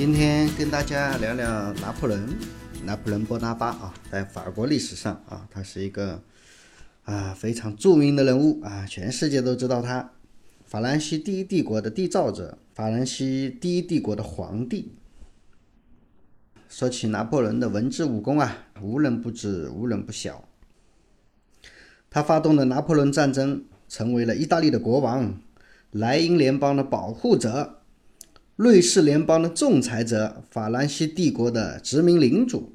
[0.00, 2.26] 今天跟大家聊聊拿破仑，
[2.86, 6.22] 拿破仑波拿巴啊，在法国历史上啊，他是一个
[7.04, 10.12] 啊非常著名的人物啊，全世界都知道他。
[10.64, 14.94] 法兰西第一帝国的缔造者，法兰西第一帝国的皇帝。
[16.70, 20.48] 说起拿破仑的文治武功啊，无人不知，无人不晓。
[22.08, 25.38] 他发动的拿破仑战争，成为了意大利的国王，
[25.90, 27.79] 莱茵联邦的保护者。
[28.60, 32.74] 瑞士联邦的仲裁者，法兰西帝国的殖民领主，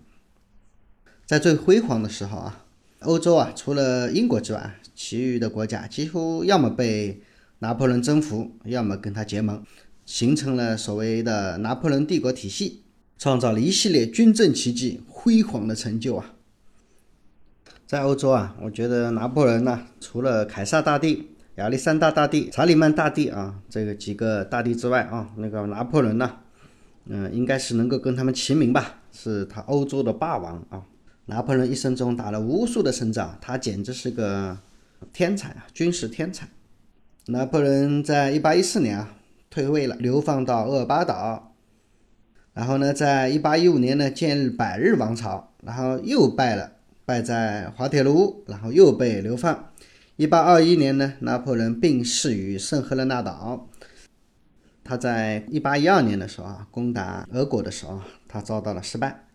[1.28, 2.66] 在最辉煌的时候啊，
[3.02, 7.22] 欧洲啊，除了英国之外，其余的国家几乎要么被
[7.60, 9.64] 拿破仑征服，要么跟他结盟，
[10.08, 12.82] 形成了所谓的拿破仑帝国体系，
[13.20, 16.34] 创造了一系列军政奇迹、辉煌的成就啊。
[17.86, 21.30] 在欧洲啊，我觉得拿破仑呢，除了凯撒大帝。
[21.56, 26.38] 亚历山大大帝、查理曼大帝啊，这个几个大帝之外啊，那个拿破仑呢，
[27.06, 30.84] 嗯，应该是能够跟他们齐名吧，是他欧洲的霸王啊。
[31.28, 34.58] 拿破仑一生中打了无数的胜仗，他简直是个
[35.14, 36.48] 天才啊，军事天才。
[37.28, 39.14] 拿破仑在一八一四年啊
[39.50, 41.56] 退位了，流放到厄尔巴岛，
[42.54, 46.74] 然后呢，在一八一五年呢建立百日王朝，然后又败了，
[47.06, 49.70] 败在滑铁卢，然后又被流放。
[50.18, 53.70] 一八二一年呢，拿破仑病逝于圣赫勒纳岛。
[54.82, 59.28] 他在一八一二年的时候啊，攻打俄国的时候，他遭到了失败。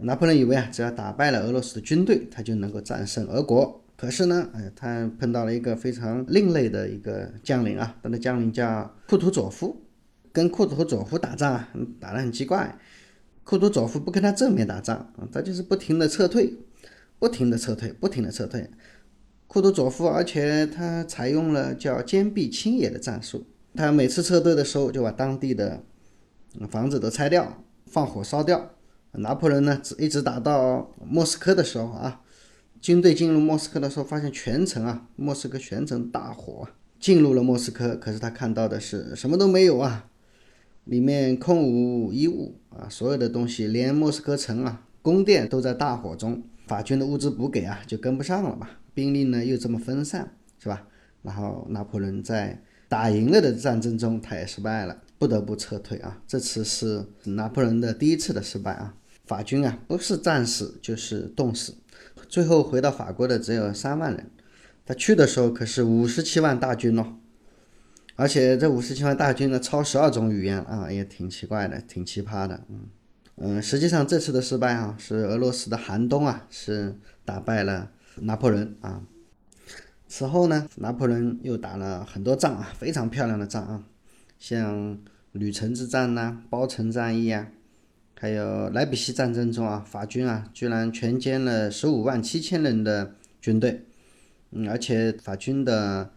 [0.00, 3.84] 拿破仑以为啊，只要打败了俄罗斯的军队，他就能够战胜俄国。
[3.96, 9.84] 可是呢，哎，他碰到了一个非常另类的一个将领啊，他的将领叫库图佐夫。
[10.32, 11.68] 跟库图佐夫打仗啊，
[12.00, 12.76] 打得很奇怪。
[13.44, 16.54] 库图佐夫不跟他正面打仗他就是不停的撤退，
[17.20, 18.68] 不停的撤退，不停的撤退。
[19.46, 23.46] 库图佐夫，而且他采用了叫坚壁清野的战术。
[23.74, 25.82] 他每次撤退的时候，就把当地的
[26.68, 28.70] 房子都拆掉，放火烧掉。
[29.12, 32.22] 拿破仑呢，一直打到莫斯科的时候啊，
[32.80, 36.68] 军队进入莫斯科的时候，发现全城啊，莫斯科全城大火。
[37.00, 40.08] 进入了莫斯科，可是他看到的是什么都没有啊，
[40.84, 46.42] 里面空无一物啊，所有的东西，连莫斯科城啊，宫殿都在大火中。
[46.66, 48.80] 法军的物资补给啊，就跟不上了吧。
[48.94, 50.86] 兵力呢又这么分散，是吧？
[51.22, 56.22] 然后拿破仑在打赢了的战争中，他也失败了，不得不撤退啊。
[56.26, 58.94] 这次是拿破仑的第一次的失败啊。
[59.26, 61.74] 法军啊，不是战死就是冻死，
[62.28, 64.30] 最后回到法国的只有三万人。
[64.84, 67.16] 他去的时候可是五十七万大军哦，
[68.16, 72.60] 而且这五十七万大军呢，超十二种语言啊，也挺奇怪的，挺奇葩的。
[72.68, 72.80] 嗯
[73.36, 77.90] 嗯，实际上这次的失败啊，是俄罗斯的寒冬啊，是打败了。
[78.20, 79.02] 拿破仑啊，
[80.06, 83.84] 此后呢，拿破仑又打了很多仗啊，非常漂亮的仗啊，
[84.38, 84.98] 像
[85.32, 87.48] 吕城之战呐、包城战役啊，
[88.18, 93.84] 还有莱比锡战争中啊，法军啊居然全歼了十五万七千人的军队，
[94.52, 96.12] 嗯，而且法军的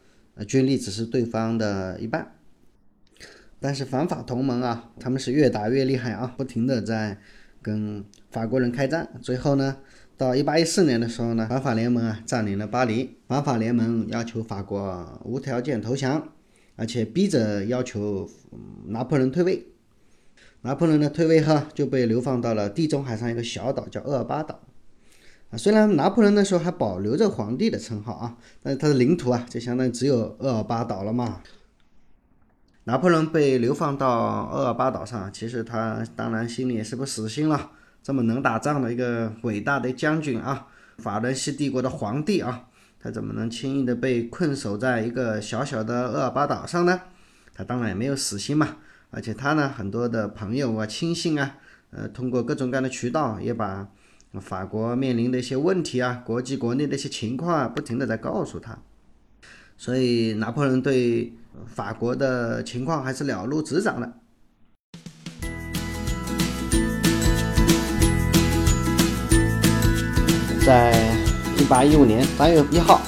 [0.48, 2.36] 军力只是对方的一半，
[3.60, 7.18] 但是反法同盟啊，他们是越打越厉害啊，不停的在
[7.62, 9.78] 跟法国人开战，最后呢。
[10.18, 13.18] 到一八一四年的时候呢，反法联盟啊占领了巴黎。
[13.28, 16.30] 反法联盟要求法国无条件投降，
[16.76, 18.28] 而且逼着要求
[18.88, 19.68] 拿破仑退位。
[20.62, 24.60] 拿破仑的退位后就被流放到了地中海上一个小岛，叫厄尔巴岛。
[25.52, 31.44] 啊，虽然拿破仑那时候还保留着皇帝的称号啊，但是他的领土啊就相当于只有厄尔巴岛了嘛。
[32.86, 37.74] 拿破仑被流放到厄尔巴岛上，其实他当然心里也是不死心了。
[38.08, 40.66] 这么能打仗的一个伟大的将军啊，
[40.98, 42.64] 法兰西帝国的皇帝啊，
[43.02, 47.02] 他怎么能轻易的被困守在一个小小的厄尔巴岛上呢？
[47.54, 48.78] 他当然也没有死心嘛，
[49.12, 51.58] 而且他呢，很多的朋友啊、亲信啊，
[51.90, 53.86] 呃，通过各种各样的渠道，也把
[54.40, 58.80] 法国面临的一些问题啊、国际国内的一些情况啊，不停的在告诉他。
[59.76, 61.34] 所以拿破仑对
[61.66, 64.14] 法国的情况还是了如指掌的。
[70.68, 70.94] 在
[71.58, 73.00] 一八一五年三月一号，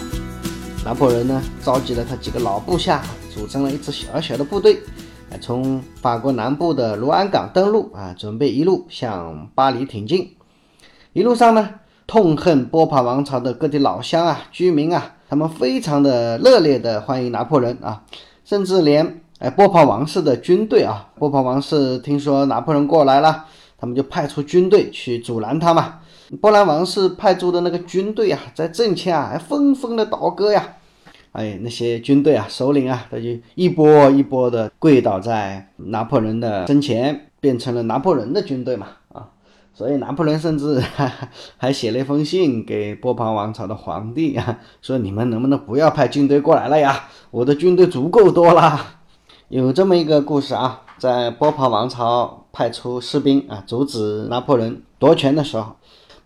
[0.86, 3.02] 拿破仑呢召集了他几个老部下，
[3.36, 4.80] 组成了一支小小的部队，
[5.42, 10.38] 从法国南部的卢安港登陆啊，准备一路向巴黎挺进。
[11.12, 11.70] 一路上呢，
[12.08, 18.04] 痛恨波旁王朝的各地老乡啊、居民啊，他们非常的热烈的欢迎拿破仑啊，
[18.46, 23.44] 甚至连哎波旁王室的军队啊，波旁王室听说拿破仑过来了，
[23.78, 25.96] 他们就派出军队去阻拦他嘛。
[26.38, 30.76] 波兰王室派驻的那个军队啊，在阵前啊，还纷纷的倒戈呀！
[31.32, 39.30] 哎，那些军队啊，首领啊，他就一波一波的跪倒在拿破仑的身前，变成了拿破仑的军队嘛，啊，
[39.74, 40.80] 所以拿破仑甚至
[41.58, 47.10] 还写了一封信给波旁王朝的皇帝啊，说你们能不能不要派军队过来了呀？
[47.32, 48.98] 我的军队足够多了。
[49.50, 55.76] 有这么一个故事啊，在波旁王朝派出士兵啊，阻止拿破仑夺权的时候，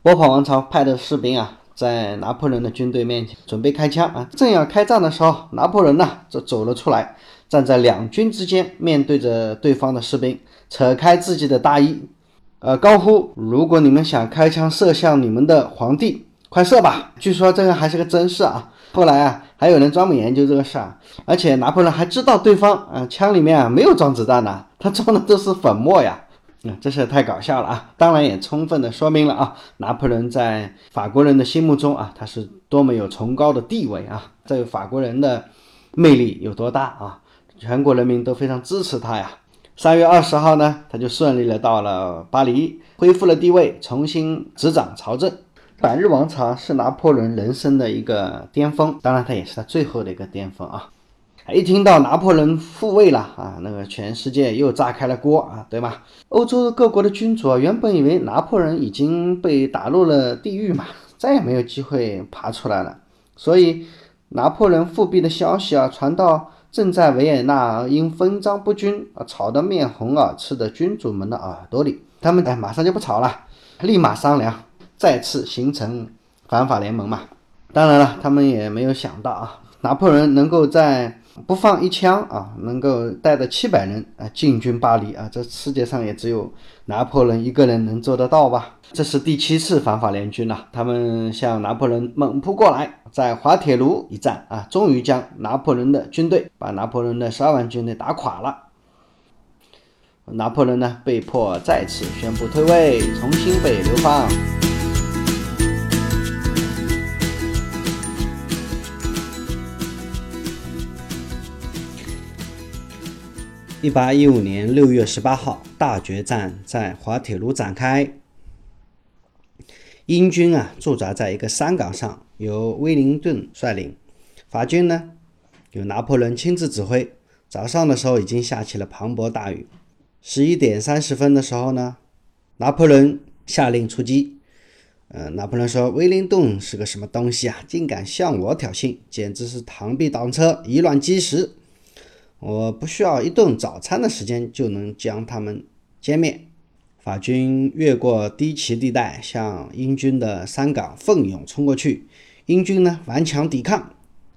[0.04, 7.16] 波旁王朝派的士兵啊，在拿破仑的军队面前准备开枪啊，正要开战的时候，拿破仑呢就走了出来，
[7.48, 10.38] 站在两军之间，面对着对方的士兵，
[10.70, 12.02] 扯开自己的大衣，
[12.60, 18.72] 呃，高呼：“如果你们想开枪射向你们的皇帝，快射吧！”据说这个还是个真事啊。
[18.92, 26.20] 后来啊，还有人专门研究这个事儿，而且拿破仑还知道对方啊枪里面啊没有装子弹呢，他装的都是粉末呀，
[26.66, 27.92] 那真是太搞笑了啊！
[27.98, 35.44] 当然也充分的说明了啊，拿破仑在法国人的心目中啊，他是多么有崇高的地位啊，这个法国人的
[35.94, 37.20] 魅力有多大啊，
[37.58, 39.30] 全国人民都非常支持他呀。
[39.76, 45.30] 三月二十号呢，他就顺利的到了巴黎，恢复了地位，重新执掌朝政。
[45.82, 50.92] 百日王朝是拿破仑人生的一个巅峰，当然，他也是他最后的一个巅峰啊！
[51.52, 55.96] 一听到拿破仑复位了啊，那个全世界又炸开了锅啊，对吗？
[56.30, 60.86] 欧洲各国的君主啊，原本以为拿破仑已经被打入了地狱嘛，
[61.18, 62.98] 再也没有机会爬出来了，
[63.36, 63.86] 所以
[64.30, 73.42] 拿破仑复辟的消息啊，传到正在维也纳因分赃不均啊吵得面红耳赤的君主们的耳朵里，他们哎马上就不吵了，
[73.82, 74.54] 立马商量。
[74.96, 76.08] 再次形成
[76.48, 77.24] 反法联盟嘛？
[77.74, 86.52] 当然了，他们也没有想到啊，拿破仑能够在不放一枪啊，能够带着七百人啊进军巴黎啊，这世界上也只有
[86.86, 88.76] 拿破仑一个人能做得到吧？
[88.92, 98.58] 这是第七次反法联军了，他们向拿破仑猛扑过来，在滑铁卢一战啊，终于将拿破仑的军队把拿破仑的十二万军队打垮了。
[100.26, 104.73] 拿破仑呢，被迫再次宣布退位，重新被流放。
[113.84, 118.14] 一八一五年六月十八号，大决战在滑铁卢展开。
[120.06, 123.90] 英军啊驻扎在一个山岗上，由威灵顿率领；
[124.48, 125.12] 法军呢
[125.74, 127.12] 由拿破仑亲自指挥。
[127.50, 129.68] 早上的时候已经下起了磅礴大雨。
[130.22, 131.98] 十一点三十分的时候呢，
[132.56, 134.38] 拿破仑下令出击。
[135.10, 137.58] 呃，拿破仑说：“威灵顿是个什么东西啊？
[137.68, 141.52] 竟敢向我挑衅，简直是螳臂挡车，以卵击石。”
[142.46, 145.64] 我不需要一顿早餐的时间就能将他们
[146.04, 146.42] 歼灭。
[147.00, 152.06] 法军越过低旗地带，向英军的山岗奋勇冲过去。
[152.48, 153.94] 英军呢顽强抵抗，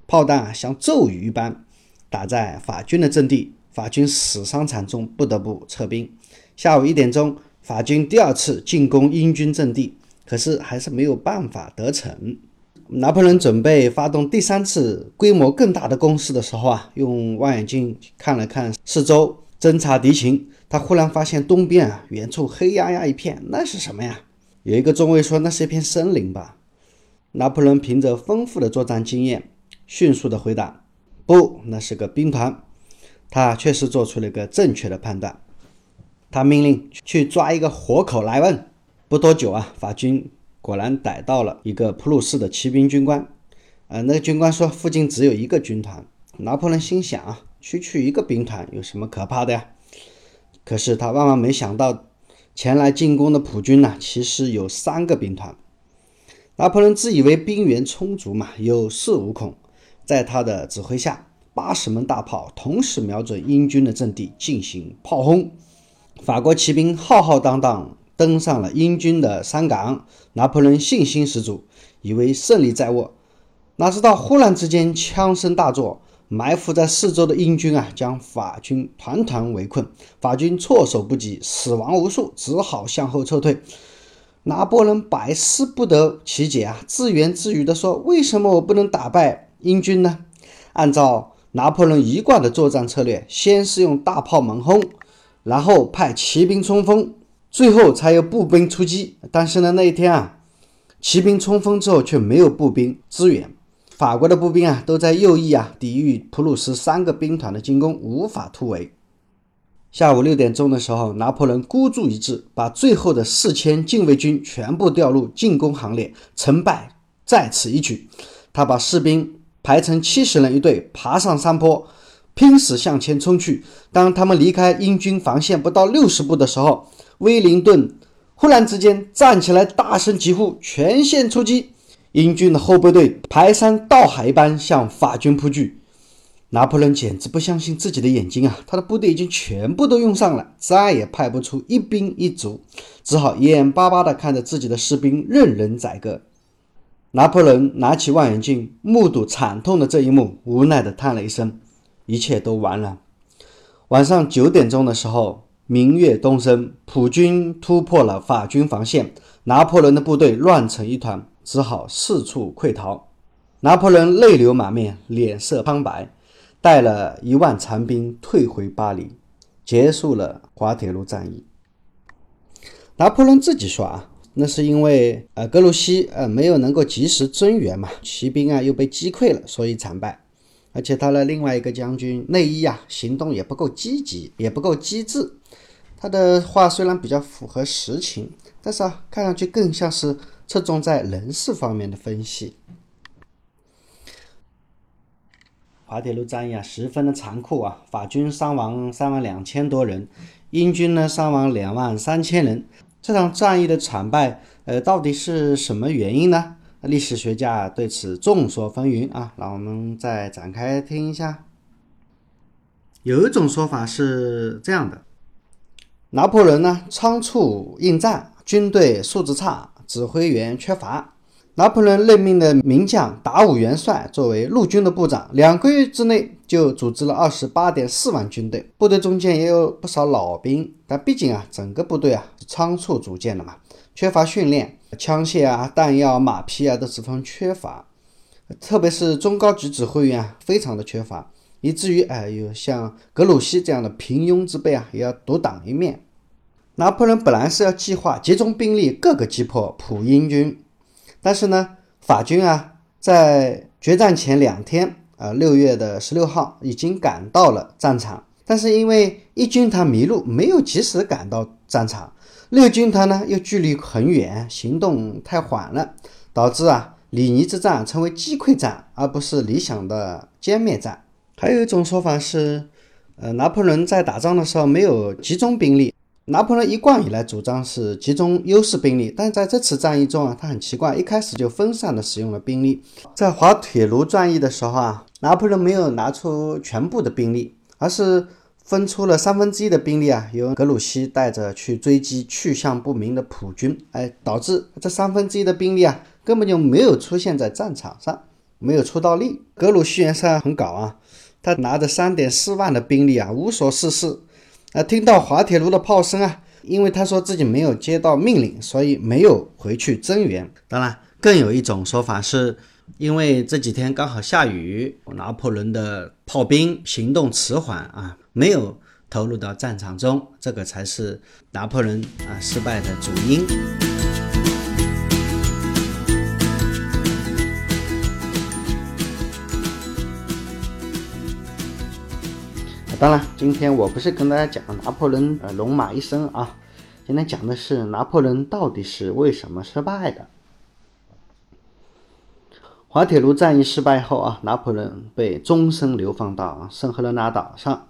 [0.06, 1.64] 炮弹像骤雨一般
[2.08, 6.09] 打在法军的阵地，法军死伤惨重，不得不撤兵。
[6.56, 9.94] 下午一点钟，法军第二次进攻英军阵地，
[10.25, 12.37] 可是还是没有办法得逞。
[12.88, 20.49] 拿破仑准备发动第三次规模更大的攻势的时候啊，用望远镜看了看四周，侦察敌情。
[20.69, 24.21] 他忽然发现东边啊，远处黑压压一片，那是什么呀？
[24.65, 26.56] 有一个中尉说：“那是一片森林吧？”
[27.33, 29.50] 拿破仑凭着丰富的作战经验，
[29.87, 30.83] 迅速的回答
[31.25, 32.62] ：“不，那是个兵团。”
[33.31, 35.40] 他确实做出了一个正确的判断。
[36.31, 38.66] 他命令去抓一个活口来问。
[39.09, 40.28] 不多久啊，法军。
[40.66, 43.28] 果然逮到了一个普鲁士的骑兵军官，
[43.87, 46.04] 呃，那个军官说附近只有一个军团。
[46.38, 49.68] 拿破仑心想啊，区区一个兵团有什么可怕的呀？
[50.64, 52.06] 可是他万万没想到，
[52.56, 55.54] 前来进攻的普军呢，其实有三个兵团。
[56.56, 59.54] 拿破仑自以为兵源充足嘛，有恃无恐，
[60.04, 65.52] 在他的指挥下，八十门大炮同时瞄准英军的阵地进行炮轰，
[66.25, 67.96] 法国骑兵浩浩荡荡。
[68.16, 71.64] 登上了英军的山岗，拿破仑信心十足，
[72.02, 73.12] 以为胜利在握。
[73.76, 79.87] 哪知道忽然之间枪声大作，埋伏在四周的英军啊，将法军团团围困。
[80.20, 83.61] 法军措手不及，死亡无数，只好向后撤退。
[84.44, 90.20] 拿破仑百思不得其解啊，自言自语地说：“为什么我不能打败英军呢？”
[90.73, 94.82] 按照拿破仑一贯的作战策略，先是用大炮猛轰，
[95.42, 97.12] 然后派骑兵冲锋。
[97.56, 100.40] 最后才有步兵出击，但是呢，那一天啊，
[101.00, 103.50] 骑兵冲锋之后却没有步兵支援，
[103.88, 108.92] 法国的步兵啊都在右翼啊抵御普鲁士三个兵团的进攻，无法突围。
[109.90, 116.90] 下午六点钟的时候，拿破仑孤注一掷，把最后的四千禁卫军全部调入进攻行列，成败
[117.25, 118.06] 在此一举。
[118.52, 121.88] 他把士兵排成七十人一队，爬上山坡，
[122.37, 123.64] 拼死向前冲去。
[123.90, 126.87] 当他们离开英军防线不到六十步的时候，
[127.19, 127.90] 威灵顿
[128.35, 131.71] 忽然之间站起来，大声疾呼：“全线出击！”
[132.12, 135.78] 英军的后备队排山倒海般向法军扑去。
[136.50, 138.61] 拿破仑简直不相信自己的眼睛啊！
[138.66, 142.61] 他的部队已经全部都用上了，再也派不出一兵一卒，
[143.02, 146.21] 只好眼巴巴地看着自己的士兵任人宰割。
[147.11, 151.59] 拿破仑拿起望远镜，目睹惨痛的这一幕，无奈地叹了一声
[152.06, 152.98] ：“一切都完了。”
[153.88, 159.12] 晚上九点钟的时候，明月东升，普军突破了法军防线，
[159.44, 163.08] 拿破仑的部队乱成一团，只好四处溃逃。
[163.60, 166.10] 拿破仑泪流满面，脸色苍白。
[166.60, 169.12] 带了一万残兵退回巴黎，
[169.64, 171.44] 结束了滑铁卢战役。
[172.96, 180.25] 拿破仑自己说啊，那是因为呃格鲁希呃没有能够及时增援嘛，骑兵啊又被击溃了，所以惨败。
[180.76, 185.33] 而且他的另外一个将军内伊啊，行动也不够积极，也不够机智。
[185.97, 188.28] 他的话虽然比较符合实情，
[188.61, 192.56] 但是啊，看上去更像是侧重在人事方面的分析。
[195.87, 197.83] 滑铁卢战役啊，十分的残酷啊！
[197.90, 200.06] 法军伤亡三万两千多人，
[200.50, 202.66] 英军呢伤亡两万三千人。
[203.00, 206.56] 这场战役的惨败，呃，到底是什么原因呢？
[206.83, 209.33] 历史学家对此众说纷纭啊。
[209.37, 211.45] 那我们再展开听一下。
[213.02, 215.02] 有一种说法是这样的：
[216.11, 221.14] 拿破仑呢仓促应战，军队素质差，指挥员缺乏。
[221.59, 233.56] 拿破仑任命的名将达武元帅作为陆军的部长，两个月之内就组织了二十八点四万军队，部队中间也有不少老兵，但毕竟啊，整个部队啊仓促组建的嘛，
[233.95, 237.87] 缺乏训练，枪械啊、弹药、马匹啊都十分缺乏，
[238.61, 246.00] 特别是中高级指挥员啊，非常的缺乏，以至于哎，有像格鲁希这样的平庸之辈啊，也要独当一面。
[246.76, 250.62] 拿破仑本来是要计划集中兵力，各个击破普英军。
[251.23, 258.23] 但是呢，法军啊，在决战前两天，啊，六月的十六号已经赶到了战场。
[258.45, 262.12] 但是因为一军团迷路，没有及时赶到战场；
[262.50, 265.95] 六军团呢，又距离很远，行动太缓了，
[266.33, 271.03] 导致啊，里尼之战成为击溃战，而不是理想的歼灭战。
[271.37, 272.69] 还有一种说法是，
[273.17, 275.93] 呃，拿破仑在打仗的时候没有集中兵力。
[276.29, 282.83] 拿破仑一贯以来主张是集中优势兵力，但在这次战役中啊，他很奇怪，一开始就分散的使用了兵力。
[283.15, 288.26] 在滑铁卢战役的时候啊，拿破仑没有拿出全部的兵力，而是
[288.66, 298.25] 分出了三分之一的兵力啊，由格鲁希带着去追击去向不明的普军，哎，导致这三分之一的兵力啊，根本就没有出现在战场上，
[298.58, 299.40] 没有出到力。
[299.54, 300.96] 格鲁希元帅很搞啊，
[301.40, 304.18] 他拿着三点四万的兵力啊，无所事事。
[304.73, 310.50] 啊，听到滑铁卢的炮声啊，因为他说自己没有接到命令，所以没有回去增援。
[310.66, 312.58] 当然，更有一种说法是，
[312.99, 318.76] 因为这几天刚好下雨，拿破仑的炮兵行动迟缓啊，没有
[319.09, 323.47] 投入到战场中，这个才是拿破仑啊失败的主因。
[333.00, 336.57] 当然，今天我不是跟大家讲拿破仑呃龙马一生啊，
[337.07, 340.26] 今天讲的是拿破仑到底是为什么失败的。
[342.88, 347.88] 滑铁卢战役失败后啊，拿破仑被终身流放到圣赫勒拿岛上，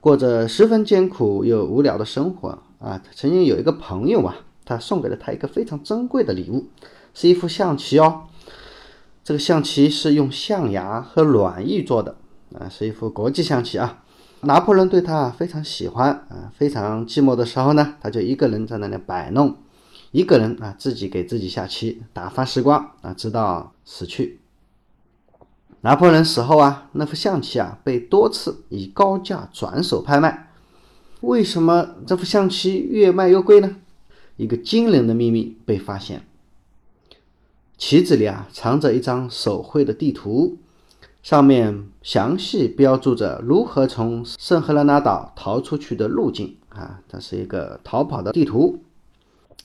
[0.00, 3.02] 过着十分艰苦又无聊的生活啊。
[3.14, 6.68] 曾经有一个朋友啊，他送给了他一个非常珍贵的礼物，
[7.14, 8.24] 是一副象棋哦。
[9.24, 12.16] 这个象棋是用象牙和卵玉做的
[12.54, 14.02] 啊，是一副国际象棋啊。
[14.42, 19.56] 拿破仑对他非常喜欢啊，非常寂寞的时候呢，他就一个人在那里摆弄，
[20.12, 24.38] 一个人啊自己给自己下棋，打发时光啊，直到死去。
[25.82, 30.50] 拿破仑死后啊，那副象棋啊被多次以高价转手拍卖。
[31.20, 33.76] 为什么这副象棋越卖越贵呢？
[34.36, 36.26] 一个惊人的秘密被发现，
[37.78, 40.58] 棋子里啊藏着一张手绘的地图。
[41.22, 48.84] 上面详细标注着如何从圣赫勒拿岛逃出去的路径啊，这是一个逃跑的地图。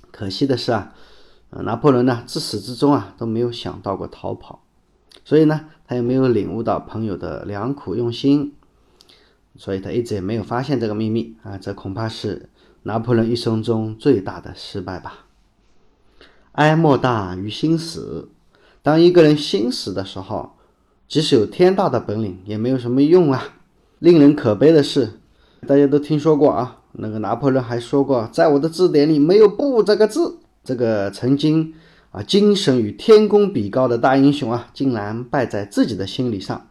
[0.10, 0.94] 可惜的是啊，
[1.51, 4.63] 拿破仑呢自始至终啊都没有想到过逃跑，
[5.24, 8.54] 所以呢他也没有领悟到朋友的良苦用心，
[9.56, 12.50] 所以他一直也没有发现这个秘密啊，这恐怕是
[12.84, 15.25] 拿破仑一生中最大的失败吧。
[16.54, 18.30] 哀莫大于心死，
[18.82, 20.51] 当一个人心死的时候。
[21.08, 23.44] 即使有天大的本领，也没有什么用啊！
[24.00, 25.20] 令人可悲的是，
[25.68, 30.38] 大家都听说过啊，那个拿破仑还说过，在我的字典里没有“不”这个字。
[30.63, 31.74] 这个曾经
[32.12, 36.68] 啊，精神与天公比高的大英雄啊，竟然败在自己的心理上。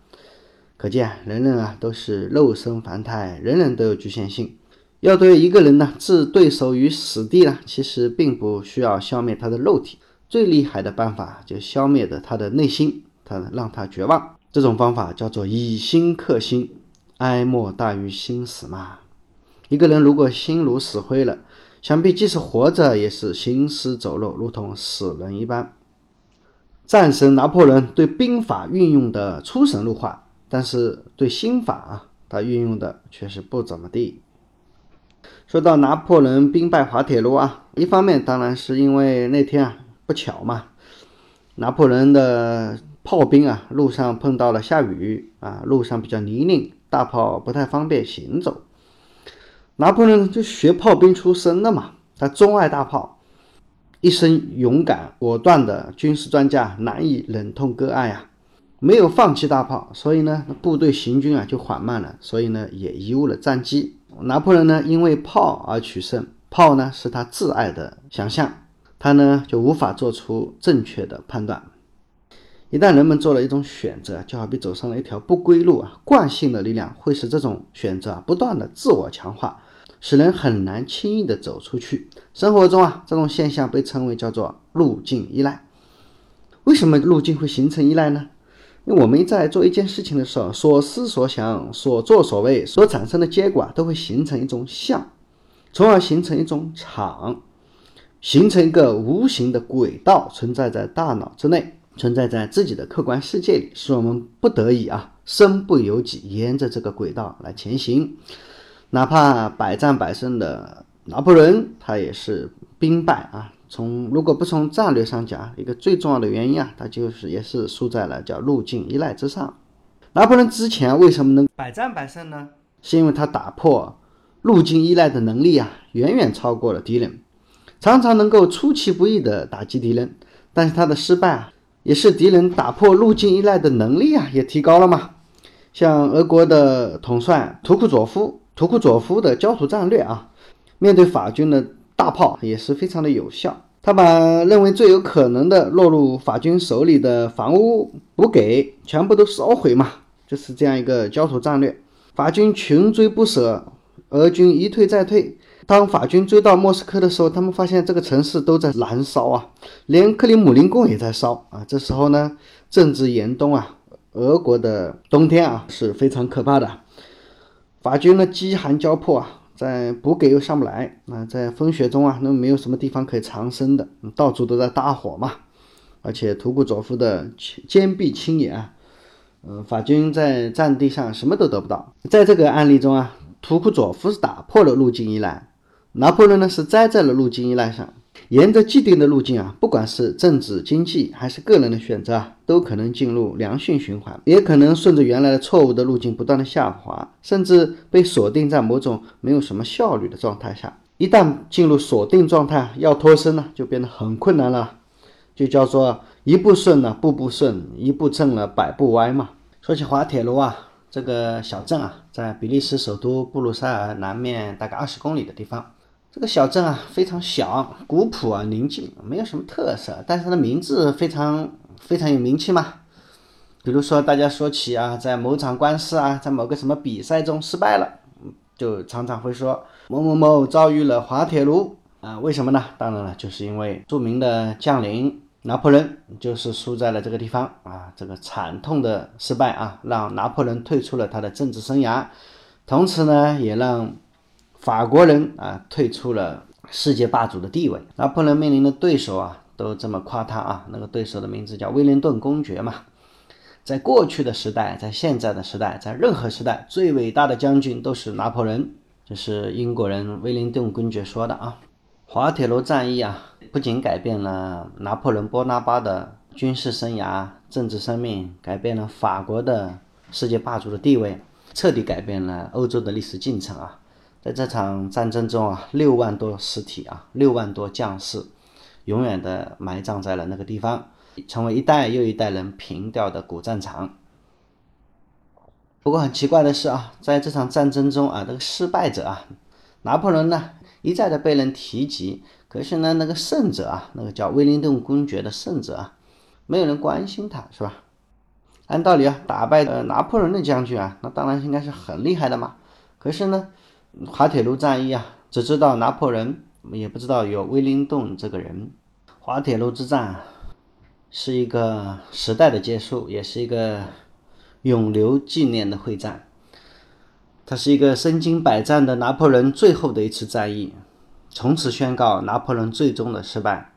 [0.77, 4.57] 可见，人人啊都是肉身凡胎，人人都有局限性。
[5.01, 9.97] 要对一个人呢置对手于死地呢，其实并不需要消灭他的肉体，
[10.29, 14.37] 最厉害的办法就消灭的他的内心，他让他绝望。
[14.53, 16.71] 这种方法叫做以心克心，
[17.17, 18.99] 哀莫大于心死嘛。
[19.71, 21.39] 一个人如果心如死灰了。
[21.83, 25.73] 想必即使活着，也是行尸走肉，如同死人一般。
[26.87, 34.21] 战神拿破仑对兵法运用的出神入化，但是对心法啊，他运用的却是不怎么地。
[35.47, 40.67] 说到拿破仑兵败滑铁卢啊，一方面当然是因为那天啊不巧嘛，
[41.55, 48.63] 拿破仑的炮兵啊路上碰到了下雨啊，路上比较泥泞，大炮不太方便行走。
[49.81, 53.19] 拿破仑就学炮兵出身的嘛，他钟爱大炮，
[54.03, 58.27] 一生勇敢果断的军事专家难以忍痛割爱啊，
[58.79, 63.97] 没有放弃大炮，所以呢，部队行军啊就缓慢了，所以呢也贻误了战机。
[64.21, 68.53] 拿破仑呢因为炮而取胜，炮呢是他挚爱的想象，
[68.99, 71.63] 他呢就无法做出正确的判断。
[72.69, 79.63] 一旦人们做了一种选择，就好比走上了一条不归路啊，惯性的力量会使这种选择啊不断的自我强化。
[80.01, 82.09] 使人很难轻易的走出去。
[82.35, 85.67] 生活中啊，这种现象被称为叫做路径依赖。
[86.65, 88.29] 为什么路径会形成依赖呢？
[88.87, 95.11] 因为我们在做一件事情的时候，所思所想、所作所为所产生的结果啊，都会形成一种像，
[95.73, 97.43] 从而形成一种场，
[98.23, 108.17] 形成一个无形的轨道，存在在大脑之内，存在在自己的客观世界里，使我们不得已啊，身不由己，沿着这个轨道来前行。
[108.91, 113.53] 哪怕百战百胜的拿破仑，他也是兵败啊。
[113.69, 119.55] 从如果不从战略上讲，一个最重要的原因啊，他就是也是输在了叫路径依赖之上。
[120.15, 122.49] 拿破仑之前为什么能百战百胜呢？
[122.83, 123.97] 是因为他打破
[124.43, 127.21] 路径依赖的能力啊，远远超过了敌人，
[127.79, 130.17] 常常能够出其不意的打击敌人。
[130.53, 131.53] 但是他的失败啊，
[131.85, 135.11] 也是敌人打破路径依赖的能力啊，也提高了嘛。
[135.73, 138.40] 像俄国的统帅图库佐夫。
[138.61, 140.29] 图库佐夫的焦土战略啊，
[140.79, 141.65] 面对法军的
[141.97, 143.59] 大炮也是非常的有效。
[143.81, 144.05] 他把
[144.45, 149.89] 认为最有可能的落入法军手里的房屋、补给全部都烧毁嘛，
[150.27, 151.75] 就是这样一个焦土战略。
[152.15, 153.65] 法军穷追不舍，
[154.11, 155.39] 俄军一退再退。
[155.65, 159.49] 当法军追到莫斯科的时候，他们发现这个城市都在燃烧啊，
[159.87, 161.65] 连克里姆林宫也在烧啊。
[161.67, 162.33] 这时候呢，
[162.69, 163.77] 正值严冬啊，
[164.13, 166.71] 俄国的冬天啊是非常可怕的。
[167.83, 175.33] 法军呢饥寒交迫啊，在补给又上不来啊，在风雪中啊，那没有什么地方可以藏身的，到处都在大火嘛。
[176.03, 177.31] 而且图库佐夫的
[177.69, 178.73] 坚壁清野啊，
[179.47, 181.95] 呃，法军在战地上什么都得不到。
[182.11, 185.51] 在这个案例中啊，图库佐夫是打破了路径依赖，
[185.93, 187.93] 拿破仑呢是栽在了路径依赖上。
[188.29, 200.79] 沿着既定的路径啊，不管是政治、经济还是个人的选择啊，都可能进入良性循环，也可能顺着原来的错误的路径不断的下滑，甚至被锁定在某种没有什么效率的状态下。
[200.99, 204.79] 一旦进入锁定状态，要脱身呢，就变得很困难了，
[205.35, 209.31] 就叫做一步顺了步步顺，一步正了百步歪嘛。
[209.61, 215.73] 说起滑铁卢啊，这个小镇啊，在比利时首都布鲁塞尔南面大概二十公里的地方。
[216.13, 221.49] 这个小镇啊非常小、古朴啊、宁静，没有什么特色，但是它的名字非常
[221.81, 222.75] 非常有名气嘛。
[223.63, 228.01] 比如说，大家说起啊，在某场官司啊，在某个什么比赛中失败了，
[228.57, 232.19] 就常常会说某某某遭遇了滑铁卢啊。
[232.19, 232.65] 为什么呢？
[232.77, 237.93] 当然了，就是因为著名的将领拿破仑就是输在了这个地方啊。
[237.95, 242.07] 这个惨痛的失败啊，让拿破仑退出了他的政治生涯，
[242.67, 243.95] 同时呢，也让。
[244.61, 247.81] 法国人啊，退出了世界霸主的地位。
[247.97, 250.67] 拿破仑面临的对手啊，都这么夸他啊。
[250.69, 252.75] 那个对手的名字叫威灵顿公爵嘛。
[253.65, 258.71] 在过去的时代，在现在的时代，在任何时代，最伟大的将军都是拿破仑。
[259.07, 261.59] 这是英国人威灵顿公爵说的啊。
[262.07, 263.19] 滑铁卢战役啊，
[263.51, 269.79] 不仅改变了拿破仑波拿巴的军事生涯、政治生命，改变了法国的
[270.11, 271.21] 世界霸主的地位，
[271.55, 273.80] 彻底改变了欧洲的历史进程啊。
[274.23, 278.27] 在这场战争中啊，六万多尸体啊，六万多将士，
[278.85, 280.89] 永远的埋葬在了那个地方，
[281.27, 283.95] 成为一代又一代人凭吊的古战场。
[285.83, 289.25] 不过很奇怪的是啊，在这场战争中啊，这个失败者啊，
[289.83, 290.51] 拿破仑呢
[290.83, 295.95] 一再的被人提及，可是呢那个胜者啊，那个叫威灵顿公爵的胜者啊，
[296.47, 297.73] 没有人关心他，是吧？
[298.67, 302.57] 按道理啊，打败呃拿破仑的将军啊，那当然应该是很厉害的嘛。
[302.99, 303.49] 可是呢，
[304.07, 308.71] 滑铁卢战役啊，只知道拿破仑，也不知道有威灵顿这个人。
[309.19, 310.21] 滑铁卢之战
[311.11, 313.85] 是一个时代的结束，也是一个
[314.63, 316.27] 永留纪念的会战。
[317.45, 320.73] 它是一个身经百战的拿破仑最后的一次战役，
[321.29, 323.73] 从此宣告拿破仑最终的失败。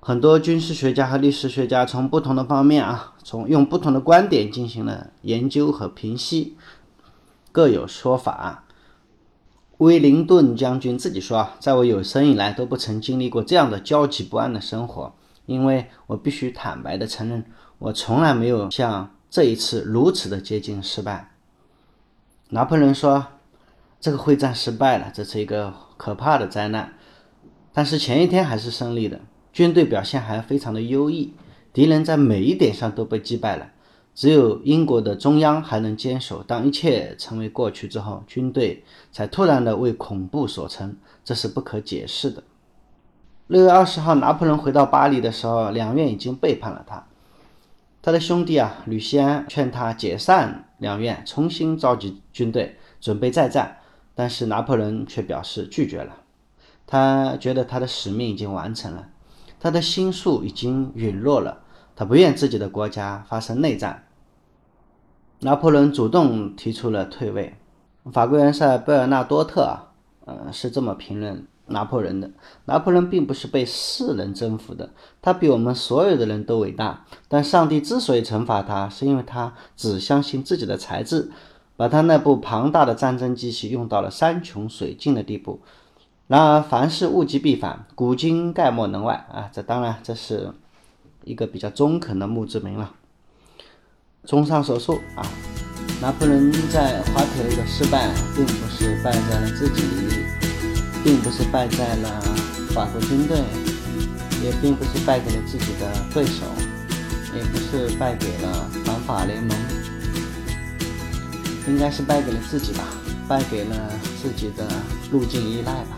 [0.00, 6.56] 很多军事学家和历史学家从不同的方面啊，从用不同的观点进行了研究和评析，
[7.52, 8.61] 各有说法。
[9.82, 15.12] 威灵顿将军自己说啊，在我有生以来都不曾经历过这样的焦急不安的生活，
[15.44, 17.44] 因为我必须坦白的承认，
[17.80, 21.32] 我从来没有像这一次如此的接近失败。
[22.50, 23.26] 拿破仑说，
[24.00, 26.94] 这个会战失败了，这是一个可怕的灾难，
[27.72, 29.20] 但是前一天还是胜利的。
[29.52, 31.34] 军队表现还非常的优异，
[31.72, 33.72] 敌人在每一点上都被击败了，
[34.14, 36.42] 只有英国的中央还能坚守。
[36.42, 42.42] 当一切成为过去之后，军队才突然的为恐怖所成，这是不可解释的。
[43.46, 47.06] 六月二十号，拿破仑回到巴黎的时候，两院已经背叛了他。
[48.00, 53.78] 他的兄弟啊，吕西安劝他解散两院，重新召集军队，准备再战，
[54.14, 56.16] 但是拿破仑却表示拒绝了。
[56.86, 59.08] 他觉得他的使命已经完成了。
[59.60, 61.61] 他的心术已经陨落了，
[62.04, 64.04] 不愿自己的国家发生内战。
[65.40, 67.54] 拿破仑主动提出了退位。
[68.12, 69.92] 法国元帅贝尔纳多特啊，
[70.24, 72.30] 呃，是这么评论拿破仑的：
[72.64, 77.04] 拿破仑并不是被世人征服的，他比我们所有的人都伟大。
[77.28, 81.30] 但上帝之所以惩罚他，是因为他只相信自己的才智，
[81.76, 85.60] 把他那部庞大的战争机器用到了山穷水尽的地步。
[86.28, 89.50] 然而，凡事物极必反，古今概莫能外啊！
[89.52, 90.52] 这当然，这是
[91.24, 92.94] 一个比较中肯的墓志铭了。
[94.24, 95.26] 综上所述啊，
[96.00, 99.82] 拿破仑在滑铁卢的失败，并不是败在了自己，
[101.02, 102.20] 并不是败在了
[102.70, 103.38] 法国军队，
[104.42, 106.44] 也并不是败给了自己的对手，
[107.34, 109.56] 也不是败给了反法联盟，
[111.66, 112.84] 应该是败给了自己吧，
[113.26, 113.90] 败给了
[114.22, 114.68] 自己的
[115.10, 115.96] 路径依赖吧。